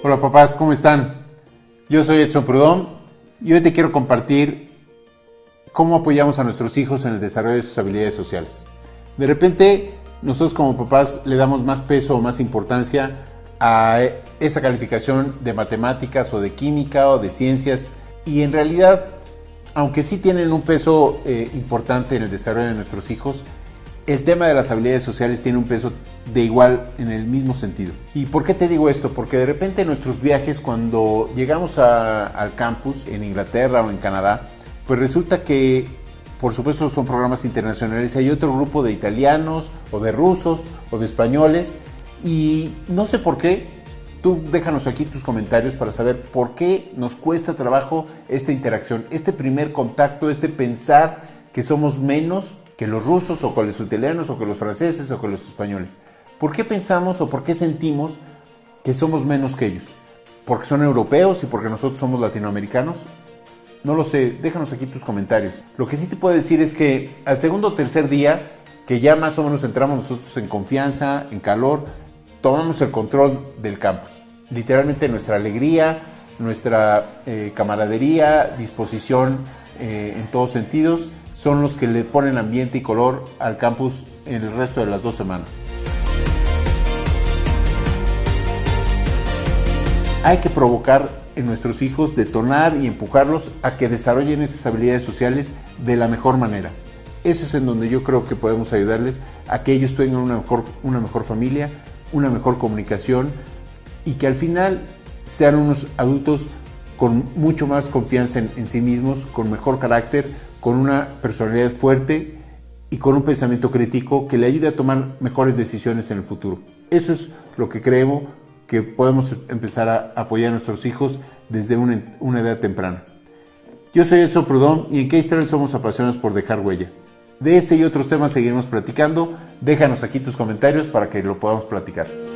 [0.00, 1.26] Hola papás, ¿cómo están?
[1.88, 2.88] Yo soy Edson Prudón
[3.42, 4.70] y hoy te quiero compartir
[5.72, 8.64] cómo apoyamos a nuestros hijos en el desarrollo de sus habilidades sociales.
[9.16, 13.24] De repente, nosotros como papás le damos más peso o más importancia
[13.58, 14.00] a
[14.38, 17.92] esa calificación de matemáticas o de química o de ciencias
[18.24, 19.06] y en realidad,
[19.74, 23.42] aunque sí tienen un peso eh, importante en el desarrollo de nuestros hijos,
[24.08, 25.92] el tema de las habilidades sociales tiene un peso
[26.32, 27.92] de igual en el mismo sentido.
[28.14, 29.12] ¿Y por qué te digo esto?
[29.12, 34.48] Porque de repente en nuestros viajes, cuando llegamos al campus en Inglaterra o en Canadá,
[34.86, 35.86] pues resulta que,
[36.40, 38.16] por supuesto, son programas internacionales.
[38.16, 41.76] Hay otro grupo de italianos o de rusos o de españoles
[42.24, 43.66] y no sé por qué.
[44.22, 49.34] Tú déjanos aquí tus comentarios para saber por qué nos cuesta trabajo esta interacción, este
[49.34, 54.38] primer contacto, este pensar que somos menos que los rusos o que los italianos o
[54.38, 55.98] que los franceses o que los españoles.
[56.38, 58.20] ¿Por qué pensamos o por qué sentimos
[58.84, 59.86] que somos menos que ellos?
[60.46, 62.98] ¿Porque son europeos y porque nosotros somos latinoamericanos?
[63.82, 65.54] No lo sé, déjanos aquí tus comentarios.
[65.76, 68.52] Lo que sí te puedo decir es que al segundo o tercer día,
[68.86, 71.84] que ya más o menos entramos nosotros en confianza, en calor,
[72.40, 74.22] tomamos el control del campus.
[74.50, 76.02] Literalmente nuestra alegría,
[76.38, 79.38] nuestra eh, camaradería, disposición
[79.80, 84.42] eh, en todos sentidos, son los que le ponen ambiente y color al campus en
[84.42, 85.46] el resto de las dos semanas.
[90.24, 95.52] Hay que provocar en nuestros hijos, detonar y empujarlos a que desarrollen estas habilidades sociales
[95.84, 96.72] de la mejor manera.
[97.22, 100.64] Eso es en donde yo creo que podemos ayudarles a que ellos tengan una mejor,
[100.82, 101.70] una mejor familia,
[102.10, 103.30] una mejor comunicación
[104.04, 104.80] y que al final
[105.24, 106.48] sean unos adultos
[106.96, 110.26] con mucho más confianza en, en sí mismos, con mejor carácter,
[110.68, 112.34] con una personalidad fuerte
[112.90, 116.58] y con un pensamiento crítico que le ayude a tomar mejores decisiones en el futuro.
[116.90, 118.24] Eso es lo que creemos
[118.66, 123.04] que podemos empezar a apoyar a nuestros hijos desde una, edad temprana.
[123.94, 126.90] Yo soy Edson Prudón y en Keystral somos apasionados por dejar huella.
[127.40, 129.38] De este y otros temas seguiremos platicando.
[129.62, 132.27] Déjanos aquí tus comentarios para que lo podamos platicar.